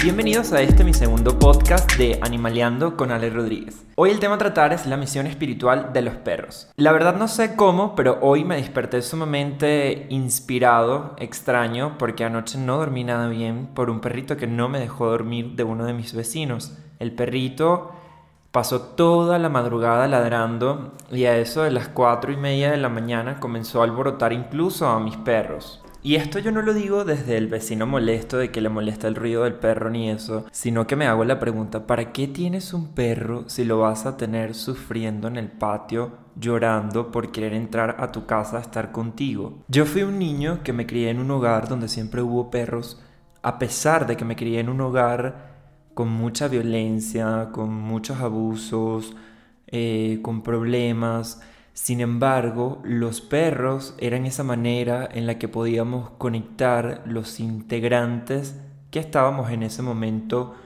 [0.00, 3.84] Bienvenidos a este mi segundo podcast de Animaleando con Ale Rodríguez.
[3.96, 6.70] Hoy el tema a tratar es la misión espiritual de los perros.
[6.76, 12.76] La verdad no sé cómo, pero hoy me desperté sumamente inspirado, extraño, porque anoche no
[12.76, 16.14] dormí nada bien por un perrito que no me dejó dormir de uno de mis
[16.14, 16.78] vecinos.
[17.00, 17.90] El perrito
[18.52, 22.88] pasó toda la madrugada ladrando y a eso de las cuatro y media de la
[22.88, 25.82] mañana comenzó a alborotar incluso a mis perros.
[26.00, 29.16] Y esto yo no lo digo desde el vecino molesto de que le molesta el
[29.16, 32.94] ruido del perro ni eso, sino que me hago la pregunta, ¿para qué tienes un
[32.94, 38.12] perro si lo vas a tener sufriendo en el patio, llorando por querer entrar a
[38.12, 39.64] tu casa a estar contigo?
[39.66, 43.02] Yo fui un niño que me crié en un hogar donde siempre hubo perros,
[43.42, 45.58] a pesar de que me crié en un hogar
[45.94, 49.16] con mucha violencia, con muchos abusos,
[49.66, 51.40] eh, con problemas,
[51.80, 58.98] sin embargo, los perros eran esa manera en la que podíamos conectar los integrantes que
[58.98, 60.56] estábamos en ese momento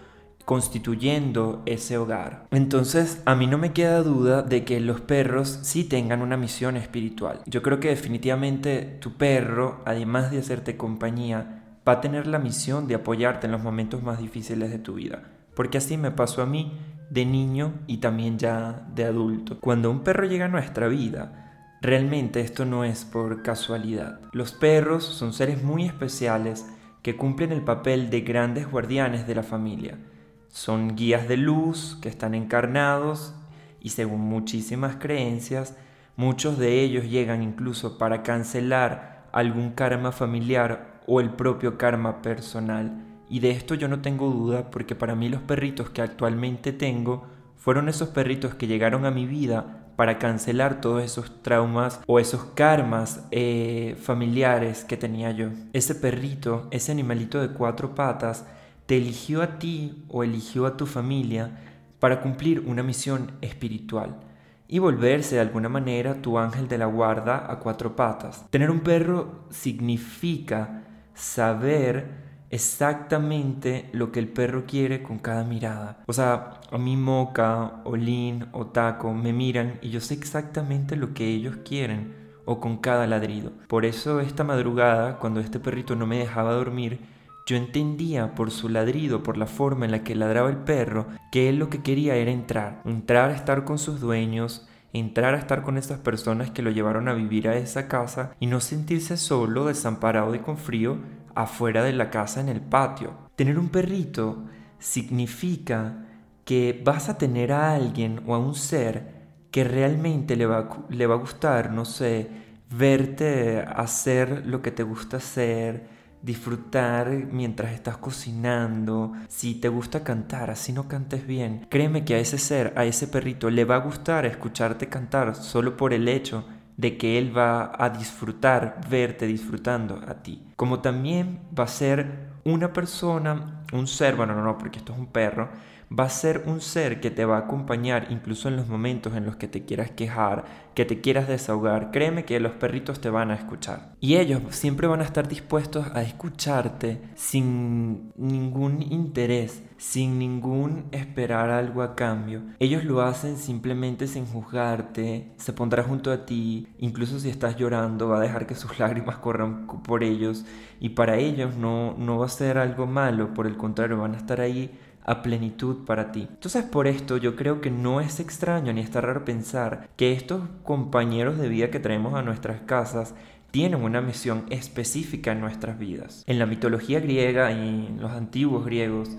[0.47, 2.47] constituyendo ese hogar.
[2.51, 6.79] Entonces, a mí no me queda duda de que los perros sí tengan una misión
[6.79, 7.43] espiritual.
[7.45, 12.89] Yo creo que definitivamente tu perro, además de hacerte compañía, va a tener la misión
[12.89, 15.25] de apoyarte en los momentos más difíciles de tu vida.
[15.55, 16.73] Porque así me pasó a mí
[17.13, 19.61] de niño y también ya de adulto.
[19.61, 24.21] Cuando un perro llega a nuestra vida, realmente esto no es por casualidad.
[24.33, 26.67] Los perros son seres muy especiales
[27.03, 29.99] que cumplen el papel de grandes guardianes de la familia.
[30.49, 33.35] Son guías de luz que están encarnados
[33.79, 35.77] y según muchísimas creencias,
[36.17, 43.12] muchos de ellos llegan incluso para cancelar algún karma familiar o el propio karma personal
[43.33, 47.25] y de esto yo no tengo duda porque para mí los perritos que actualmente tengo
[47.57, 52.45] fueron esos perritos que llegaron a mi vida para cancelar todos esos traumas o esos
[52.55, 55.49] karmas eh, familiares que tenía yo.
[55.73, 58.45] Ese perrito, ese animalito de cuatro patas,
[58.85, 61.59] te eligió a ti o eligió a tu familia
[62.01, 64.17] para cumplir una misión espiritual
[64.69, 68.45] y volverse de alguna manera tu ángel de la guarda a cuatro patas.
[68.51, 70.83] Tener un perro significa
[71.15, 72.22] saber
[72.53, 76.05] exactamente lo que el perro quiere con cada mirada.
[76.07, 81.15] O sea, a mí Moca, Olin o Taco me miran y yo sé exactamente lo
[81.15, 82.15] que ellos quieren
[82.45, 83.53] o con cada ladrido.
[83.69, 87.01] Por eso esta madrugada, cuando este perrito no me dejaba dormir,
[87.47, 91.49] yo entendía por su ladrido, por la forma en la que ladraba el perro, que
[91.49, 95.63] él lo que quería era entrar, entrar a estar con sus dueños, entrar a estar
[95.63, 99.65] con esas personas que lo llevaron a vivir a esa casa y no sentirse solo,
[99.65, 100.99] desamparado y con frío,
[101.35, 103.15] afuera de la casa en el patio.
[103.37, 104.45] Tener un perrito
[104.79, 106.07] significa
[106.45, 111.07] que vas a tener a alguien o a un ser que realmente le va, le
[111.07, 112.29] va a gustar, no sé,
[112.71, 115.87] verte hacer lo que te gusta hacer,
[116.23, 121.67] disfrutar mientras estás cocinando, si te gusta cantar, así no cantes bien.
[121.69, 125.77] Créeme que a ese ser, a ese perrito, le va a gustar escucharte cantar solo
[125.77, 126.45] por el hecho
[126.83, 130.43] de que Él va a disfrutar verte disfrutando a ti.
[130.57, 134.99] Como también va a ser una persona, un ser, bueno, no, no, porque esto es
[134.99, 135.49] un perro,
[135.99, 139.27] va a ser un ser que te va a acompañar incluso en los momentos en
[139.27, 140.45] los que te quieras quejar,
[140.75, 141.91] que te quieras desahogar.
[141.91, 143.95] Créeme que los perritos te van a escuchar.
[144.01, 151.51] Y ellos siempre van a estar dispuestos a escucharte sin ningún interés, sin ningún esperar
[151.51, 152.43] algo a cambio.
[152.59, 158.09] Ellos lo hacen simplemente sin juzgarte, se pondrá junto a ti, incluso si estás llorando
[158.09, 160.47] va a dejar que sus lágrimas corran por ellos
[160.81, 164.19] y para ellos no, no va a ser algo malo, por el contrario, van a
[164.19, 164.71] estar ahí
[165.05, 166.27] a plenitud para ti.
[166.31, 170.43] Entonces por esto yo creo que no es extraño ni está raro pensar que estos
[170.65, 173.15] compañeros de vida que traemos a nuestras casas
[173.51, 176.25] tienen una misión específica en nuestras vidas.
[176.27, 179.11] En la mitología griega y en los antiguos griegos,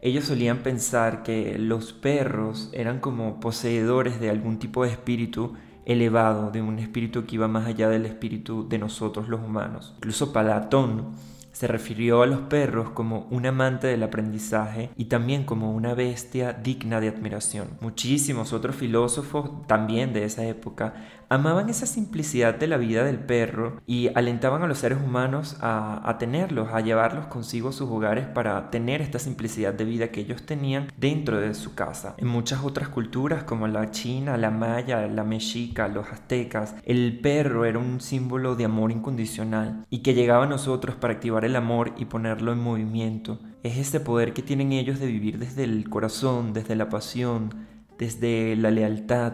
[0.00, 5.54] ellos solían pensar que los perros eran como poseedores de algún tipo de espíritu
[5.84, 9.92] elevado, de un espíritu que iba más allá del espíritu de nosotros los humanos.
[9.96, 11.12] Incluso Platón
[11.52, 16.52] se refirió a los perros como un amante del aprendizaje y también como una bestia
[16.52, 17.68] digna de admiración.
[17.80, 20.94] Muchísimos otros filósofos también de esa época
[21.32, 26.16] amaban esa simplicidad de la vida del perro y alentaban a los seres humanos a,
[26.18, 30.44] tenerlos, a llevarlos consigo a sus hogares para tener esta simplicidad de vida que ellos
[30.44, 32.16] tenían dentro de su casa.
[32.18, 37.64] En muchas otras culturas como la china, la maya, la mexica, los aztecas, el perro
[37.64, 41.94] era un símbolo de amor incondicional y que llegaba a nosotros para activar el amor
[41.96, 43.38] y ponerlo en movimiento.
[43.62, 47.54] Es ese poder que tienen ellos de vivir desde el corazón, desde la pasión,
[47.96, 49.32] desde la lealtad,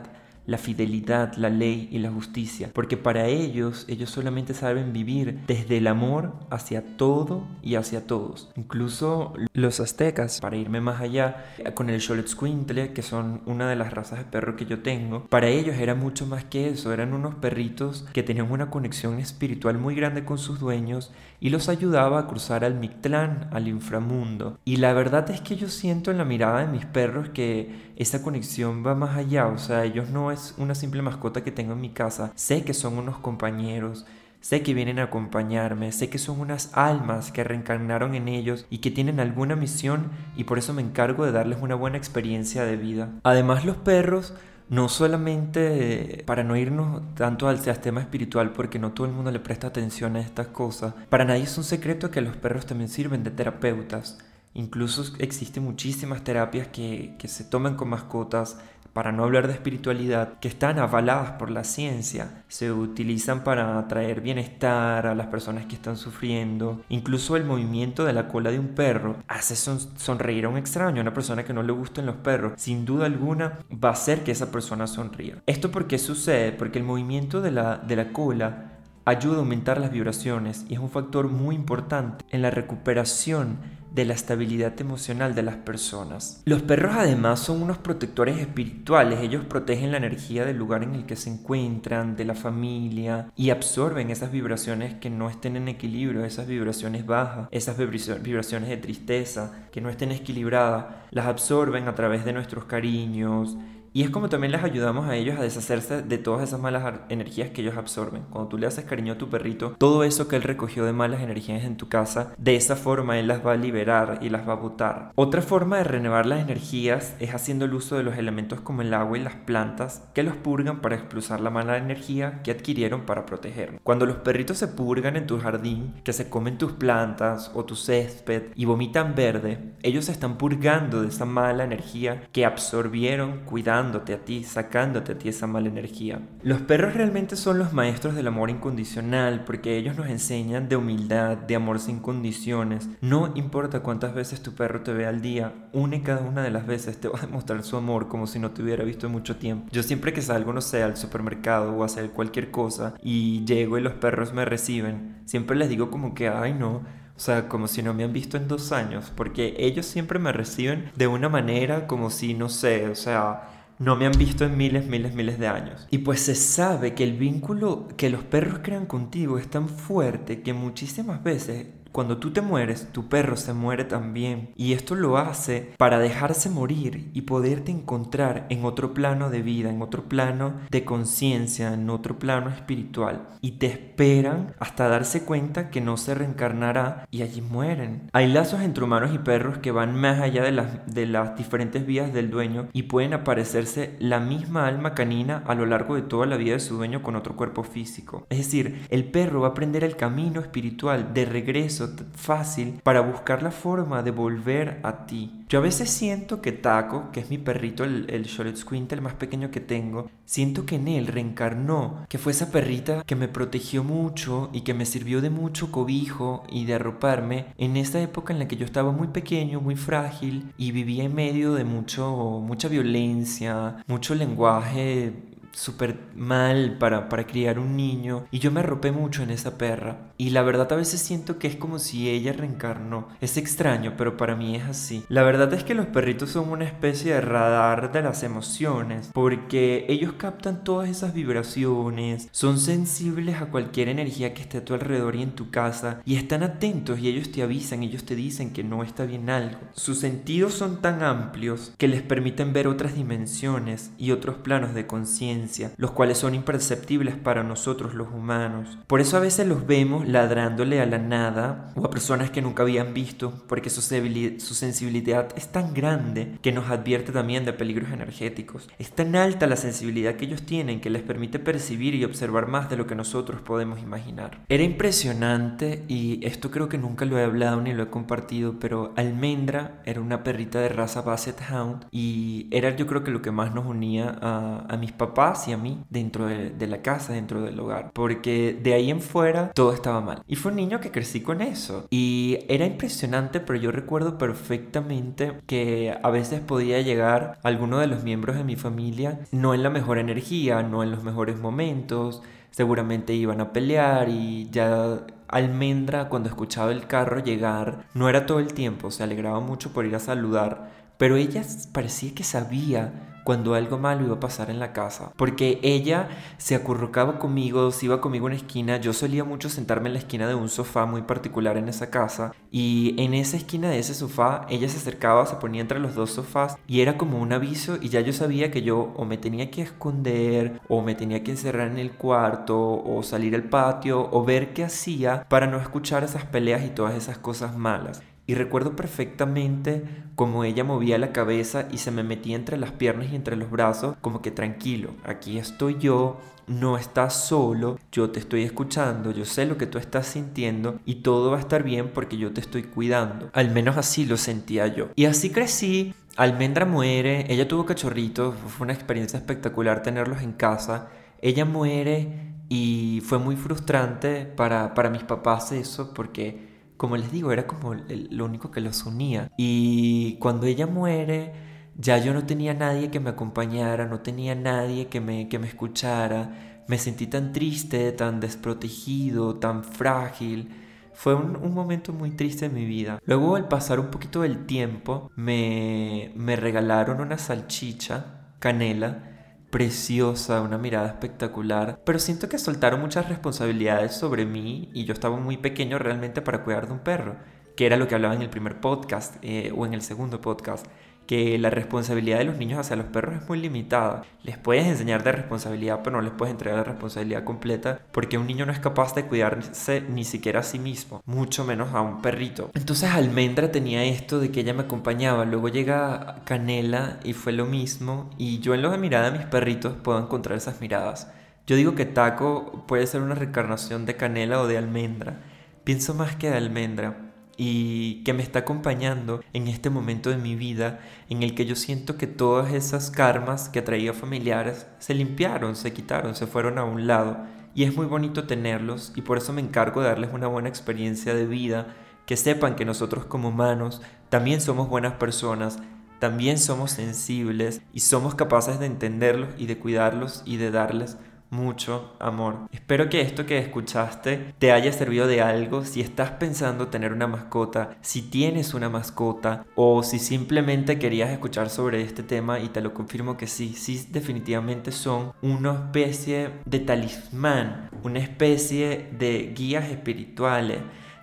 [0.48, 5.76] la fidelidad, la ley y la justicia, porque para ellos ellos solamente saben vivir desde
[5.76, 8.50] el amor hacia todo y hacia todos.
[8.56, 13.92] Incluso los aztecas, para irme más allá, con el Xoloitzcuintle, que son una de las
[13.92, 17.34] razas de perro que yo tengo, para ellos era mucho más que eso, eran unos
[17.34, 22.26] perritos que tenían una conexión espiritual muy grande con sus dueños y los ayudaba a
[22.26, 24.58] cruzar al Mictlán, al inframundo.
[24.64, 28.22] Y la verdad es que yo siento en la mirada de mis perros que esa
[28.22, 31.80] conexión va más allá, o sea, ellos no es una simple mascota que tengo en
[31.80, 34.06] mi casa, sé que son unos compañeros,
[34.40, 38.78] Sé que vienen a acompañarme, sé que son unas almas que reencarnaron en ellos y
[38.78, 42.76] que tienen alguna misión y por eso me encargo de darles una buena experiencia de
[42.76, 43.10] vida.
[43.24, 44.34] Además los perros
[44.68, 49.40] no solamente para no irnos tanto al sistema espiritual, porque no todo el mundo le
[49.40, 53.24] presta atención a estas cosas, para nadie es un secreto que los perros también sirven
[53.24, 54.18] de terapeutas.
[54.54, 58.58] Incluso existen muchísimas terapias que, que se toman con mascotas,
[58.92, 64.20] para no hablar de espiritualidad, que están avaladas por la ciencia, se utilizan para traer
[64.20, 66.82] bienestar a las personas que están sufriendo.
[66.88, 71.02] Incluso el movimiento de la cola de un perro hace sonreír a un extraño, a
[71.02, 72.52] una persona que no le gusten los perros.
[72.56, 75.42] Sin duda alguna va a hacer que esa persona sonría.
[75.46, 76.52] ¿Esto por qué sucede?
[76.52, 80.80] Porque el movimiento de la, de la cola ayuda a aumentar las vibraciones y es
[80.80, 83.58] un factor muy importante en la recuperación
[83.92, 86.42] de la estabilidad emocional de las personas.
[86.44, 91.06] Los perros además son unos protectores espirituales, ellos protegen la energía del lugar en el
[91.06, 96.24] que se encuentran, de la familia y absorben esas vibraciones que no estén en equilibrio,
[96.24, 102.24] esas vibraciones bajas, esas vibraciones de tristeza que no estén equilibradas, las absorben a través
[102.24, 103.56] de nuestros cariños
[103.92, 107.50] y es como también les ayudamos a ellos a deshacerse de todas esas malas energías
[107.50, 108.22] que ellos absorben.
[108.30, 111.22] Cuando tú le haces cariño a tu perrito, todo eso que él recogió de malas
[111.22, 113.77] energías en tu casa, de esa forma él las va a liberar
[114.20, 115.12] y las va a botar.
[115.14, 118.92] Otra forma de renovar las energías es haciendo el uso de los elementos como el
[118.92, 123.24] agua y las plantas que los purgan para expulsar la mala energía que adquirieron para
[123.24, 123.80] protegernos.
[123.84, 127.76] Cuando los perritos se purgan en tu jardín, que se comen tus plantas o tu
[127.76, 134.02] césped y vomitan verde, ellos se están purgando de esa mala energía que absorbieron cuidando
[134.14, 136.20] a ti, sacándote a ti esa mala energía.
[136.42, 141.36] Los perros realmente son los maestros del amor incondicional porque ellos nos enseñan de humildad,
[141.36, 142.88] de amor sin condiciones.
[143.00, 146.50] No importa cuántas veces tu perro te vea al día, una y cada una de
[146.50, 149.12] las veces te va a demostrar su amor como si no te hubiera visto en
[149.12, 149.68] mucho tiempo.
[149.70, 153.78] Yo siempre que salgo, no sé, al supermercado o a hacer cualquier cosa y llego
[153.78, 156.82] y los perros me reciben, siempre les digo como que, ay no,
[157.18, 160.32] o sea, como si no me han visto en dos años, porque ellos siempre me
[160.32, 163.48] reciben de una manera como si, no sé, o sea,
[163.78, 165.86] no me han visto en miles, miles, miles de años.
[165.90, 170.42] Y pues se sabe que el vínculo que los perros crean contigo es tan fuerte
[170.42, 171.66] que muchísimas veces
[171.98, 174.50] cuando tú te mueres, tu perro se muere también.
[174.54, 179.68] Y esto lo hace para dejarse morir y poderte encontrar en otro plano de vida,
[179.68, 183.30] en otro plano de conciencia, en otro plano espiritual.
[183.40, 188.08] Y te esperan hasta darse cuenta que no se reencarnará y allí mueren.
[188.12, 191.84] Hay lazos entre humanos y perros que van más allá de las, de las diferentes
[191.84, 196.26] vías del dueño y pueden aparecerse la misma alma canina a lo largo de toda
[196.26, 198.24] la vida de su dueño con otro cuerpo físico.
[198.30, 203.42] Es decir, el perro va a aprender el camino espiritual de regreso fácil para buscar
[203.42, 205.44] la forma de volver a ti.
[205.48, 209.14] Yo a veces siento que Taco, que es mi perrito, el, el Squint, el más
[209.14, 213.82] pequeño que tengo, siento que en él reencarnó, que fue esa perrita que me protegió
[213.82, 218.38] mucho y que me sirvió de mucho cobijo y de arroparme en esa época en
[218.40, 222.68] la que yo estaba muy pequeño, muy frágil y vivía en medio de mucho, mucha
[222.68, 225.14] violencia, mucho lenguaje
[225.52, 230.07] súper mal para, para criar un niño y yo me arropé mucho en esa perra
[230.18, 233.08] y la verdad a veces siento que es como si ella reencarnó.
[233.20, 235.04] Es extraño, pero para mí es así.
[235.08, 239.86] La verdad es que los perritos son una especie de radar de las emociones porque
[239.88, 245.16] ellos captan todas esas vibraciones, son sensibles a cualquier energía que esté a tu alrededor
[245.16, 248.64] y en tu casa y están atentos y ellos te avisan, ellos te dicen que
[248.64, 249.58] no está bien algo.
[249.72, 254.86] Sus sentidos son tan amplios que les permiten ver otras dimensiones y otros planos de
[254.86, 255.38] conciencia
[255.76, 258.78] los cuales son imperceptibles para nosotros los humanos.
[258.86, 262.62] Por eso a veces los vemos ladrándole a la nada o a personas que nunca
[262.62, 267.90] habían visto, porque su, su sensibilidad es tan grande que nos advierte también de peligros
[267.92, 268.68] energéticos.
[268.78, 272.70] Es tan alta la sensibilidad que ellos tienen que les permite percibir y observar más
[272.70, 274.40] de lo que nosotros podemos imaginar.
[274.48, 278.94] Era impresionante y esto creo que nunca lo he hablado ni lo he compartido, pero
[278.96, 283.30] Almendra era una perrita de raza Basset Hound y era yo creo que lo que
[283.30, 287.12] más nos unía a, a mis papás y a mí dentro de, de la casa,
[287.12, 287.90] dentro del hogar.
[287.92, 290.22] Porque de ahí en fuera todo estaba mal.
[290.26, 291.86] Y fue un niño que crecí con eso.
[291.90, 298.02] Y era impresionante, pero yo recuerdo perfectamente que a veces podía llegar alguno de los
[298.04, 302.22] miembros de mi familia no en la mejor energía, no en los mejores momentos.
[302.50, 308.38] Seguramente iban a pelear y ya Almendra cuando escuchaba el carro llegar no era todo
[308.38, 313.54] el tiempo, se alegraba mucho por ir a saludar, pero ella parecía que sabía cuando
[313.54, 315.12] algo malo iba a pasar en la casa.
[315.16, 316.08] Porque ella
[316.38, 318.78] se acurrucaba conmigo, se iba conmigo en una esquina.
[318.78, 322.32] Yo solía mucho sentarme en la esquina de un sofá muy particular en esa casa.
[322.50, 326.10] Y en esa esquina de ese sofá, ella se acercaba, se ponía entre los dos
[326.10, 329.50] sofás y era como un aviso y ya yo sabía que yo o me tenía
[329.50, 334.24] que esconder o me tenía que encerrar en el cuarto o salir al patio o
[334.24, 338.02] ver qué hacía para no escuchar esas peleas y todas esas cosas malas.
[338.28, 343.08] Y recuerdo perfectamente cómo ella movía la cabeza y se me metía entre las piernas
[343.10, 348.20] y entre los brazos, como que tranquilo, aquí estoy yo, no estás solo, yo te
[348.20, 351.88] estoy escuchando, yo sé lo que tú estás sintiendo y todo va a estar bien
[351.94, 353.30] porque yo te estoy cuidando.
[353.32, 354.88] Al menos así lo sentía yo.
[354.94, 355.94] Y así crecí.
[356.18, 360.90] Almendra muere, ella tuvo cachorritos, fue una experiencia espectacular tenerlos en casa.
[361.22, 366.47] Ella muere y fue muy frustrante para, para mis papás eso porque
[366.78, 369.30] como les digo, era como lo único que los unía.
[369.36, 371.32] Y cuando ella muere,
[371.76, 375.48] ya yo no tenía nadie que me acompañara, no tenía nadie que me, que me
[375.48, 376.62] escuchara.
[376.68, 380.50] Me sentí tan triste, tan desprotegido, tan frágil.
[380.94, 383.00] Fue un, un, momento muy triste en mi vida.
[383.04, 389.17] Luego, al pasar un poquito del tiempo, me, me regalaron una salchicha, canela,
[389.50, 395.16] preciosa, una mirada espectacular, pero siento que soltaron muchas responsabilidades sobre mí y yo estaba
[395.16, 397.16] muy pequeño realmente para cuidar de un perro,
[397.56, 400.66] que era lo que hablaba en el primer podcast eh, o en el segundo podcast
[401.08, 404.04] que la responsabilidad de los niños hacia los perros es muy limitada.
[404.22, 408.26] Les puedes enseñar de responsabilidad, pero no les puedes entregar la responsabilidad completa porque un
[408.26, 412.02] niño no es capaz de cuidarse ni siquiera a sí mismo, mucho menos a un
[412.02, 412.50] perrito.
[412.52, 417.46] Entonces Almendra tenía esto de que ella me acompañaba, luego llega Canela y fue lo
[417.46, 421.10] mismo y yo en los de mirada de mis perritos puedo encontrar esas miradas.
[421.46, 425.22] Yo digo que Taco puede ser una reencarnación de Canela o de Almendra.
[425.64, 427.07] Pienso más que de Almendra
[427.40, 431.54] y que me está acompañando en este momento de mi vida en el que yo
[431.54, 436.64] siento que todas esas karmas que traía familiares se limpiaron, se quitaron, se fueron a
[436.64, 437.16] un lado.
[437.54, 441.14] Y es muy bonito tenerlos y por eso me encargo de darles una buena experiencia
[441.14, 441.76] de vida,
[442.06, 445.58] que sepan que nosotros como humanos también somos buenas personas,
[446.00, 450.96] también somos sensibles y somos capaces de entenderlos y de cuidarlos y de darles
[451.30, 452.48] mucho amor.
[452.52, 457.06] Espero que esto que escuchaste te haya servido de algo si estás pensando tener una
[457.06, 462.60] mascota, si tienes una mascota o si simplemente querías escuchar sobre este tema y te
[462.60, 469.70] lo confirmo que sí, sí definitivamente son una especie de talismán, una especie de guías
[469.70, 470.58] espirituales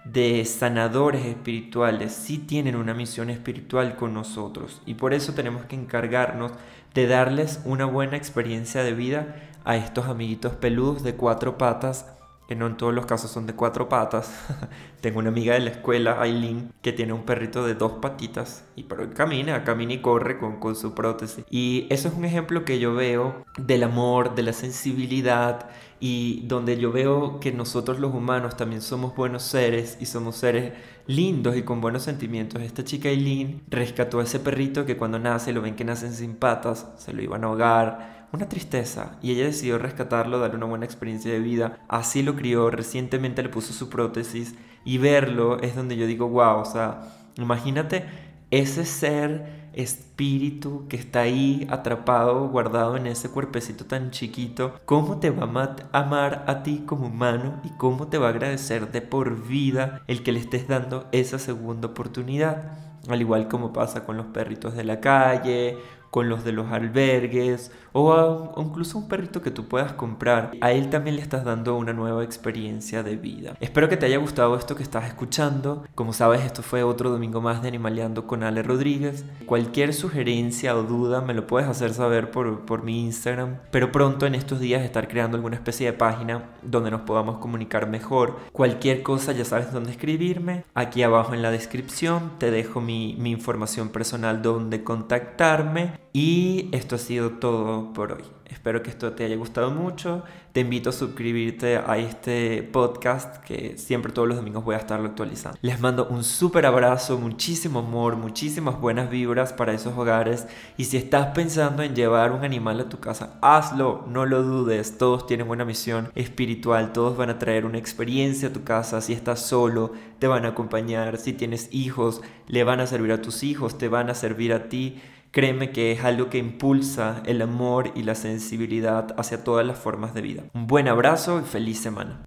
[0.05, 5.75] de sanadores espirituales, sí tienen una misión espiritual con nosotros y por eso tenemos que
[5.75, 6.51] encargarnos
[6.93, 9.35] de darles una buena experiencia de vida
[9.65, 12.05] a estos amiguitos peludos de cuatro patas,
[12.47, 14.31] que no en todos los casos son de cuatro patas.
[15.01, 18.83] Tengo una amiga de la escuela, Aileen, que tiene un perrito de dos patitas, y
[18.83, 21.43] pero camina, camina y corre con, con su prótesis.
[21.49, 25.67] Y eso es un ejemplo que yo veo del amor, de la sensibilidad,
[26.07, 30.73] y donde yo veo que nosotros los humanos también somos buenos seres y somos seres
[31.07, 32.61] lindos y con buenos sentimientos.
[32.61, 36.35] Esta chica Aileen rescató a ese perrito que cuando nace lo ven que nacen sin
[36.35, 40.85] patas, se lo iban a ahogar una tristeza y ella decidió rescatarlo, darle una buena
[40.85, 41.79] experiencia de vida.
[41.87, 46.59] Así lo crió, recientemente le puso su prótesis y verlo es donde yo digo, wow,
[46.59, 47.01] o sea,
[47.35, 48.05] imagínate
[48.51, 55.29] ese ser espíritu que está ahí atrapado, guardado en ese cuerpecito tan chiquito, cómo te
[55.29, 59.47] va a amar a ti como humano y cómo te va a agradecer de por
[59.47, 62.77] vida el que le estés dando esa segunda oportunidad.
[63.07, 65.77] Al igual como pasa con los perritos de la calle
[66.15, 70.53] con los de los albergues o, incluso un perrito que tú puedas comprar.
[70.61, 73.57] A él también le estás dando una nueva experiencia de vida.
[73.59, 75.83] Espero que te haya gustado esto que estás escuchando.
[75.93, 79.25] Como sabes, esto fue otro domingo más de Animaleando con Ale Rodríguez.
[79.45, 83.57] Cualquier sugerencia o duda me lo puedes hacer saber por, por mi Instagram.
[83.71, 87.89] Pero pronto en estos días estar creando alguna especie de página donde nos podamos comunicar
[87.89, 88.37] mejor.
[88.53, 90.63] Cualquier cosa ya sabes dónde escribirme.
[90.75, 96.95] Aquí abajo en la descripción te dejo mi, mi información personal donde contactarme Y esto
[96.95, 98.23] ha sido todo por hoy.
[98.45, 100.23] Espero que esto te haya gustado mucho.
[100.51, 105.07] Te invito a suscribirte a este podcast que siempre todos los domingos voy a estarlo
[105.07, 105.57] actualizando.
[105.61, 110.47] Les mando un súper abrazo, muchísimo amor, muchísimas buenas vibras para esos hogares.
[110.77, 114.97] Y si estás pensando en llevar un animal a tu casa, hazlo, no lo dudes.
[114.97, 119.01] Todos tienen una misión espiritual, todos van a traer una experiencia a tu casa.
[119.01, 121.17] Si estás solo, te van a acompañar.
[121.17, 124.69] Si tienes hijos, le van a servir a tus hijos, te van a servir a
[124.69, 125.01] ti.
[125.35, 130.13] Créeme que es algo que impulsa el amor y la sensibilidad hacia todas las formas
[130.13, 130.43] de vida.
[130.53, 132.25] Un buen abrazo y feliz semana.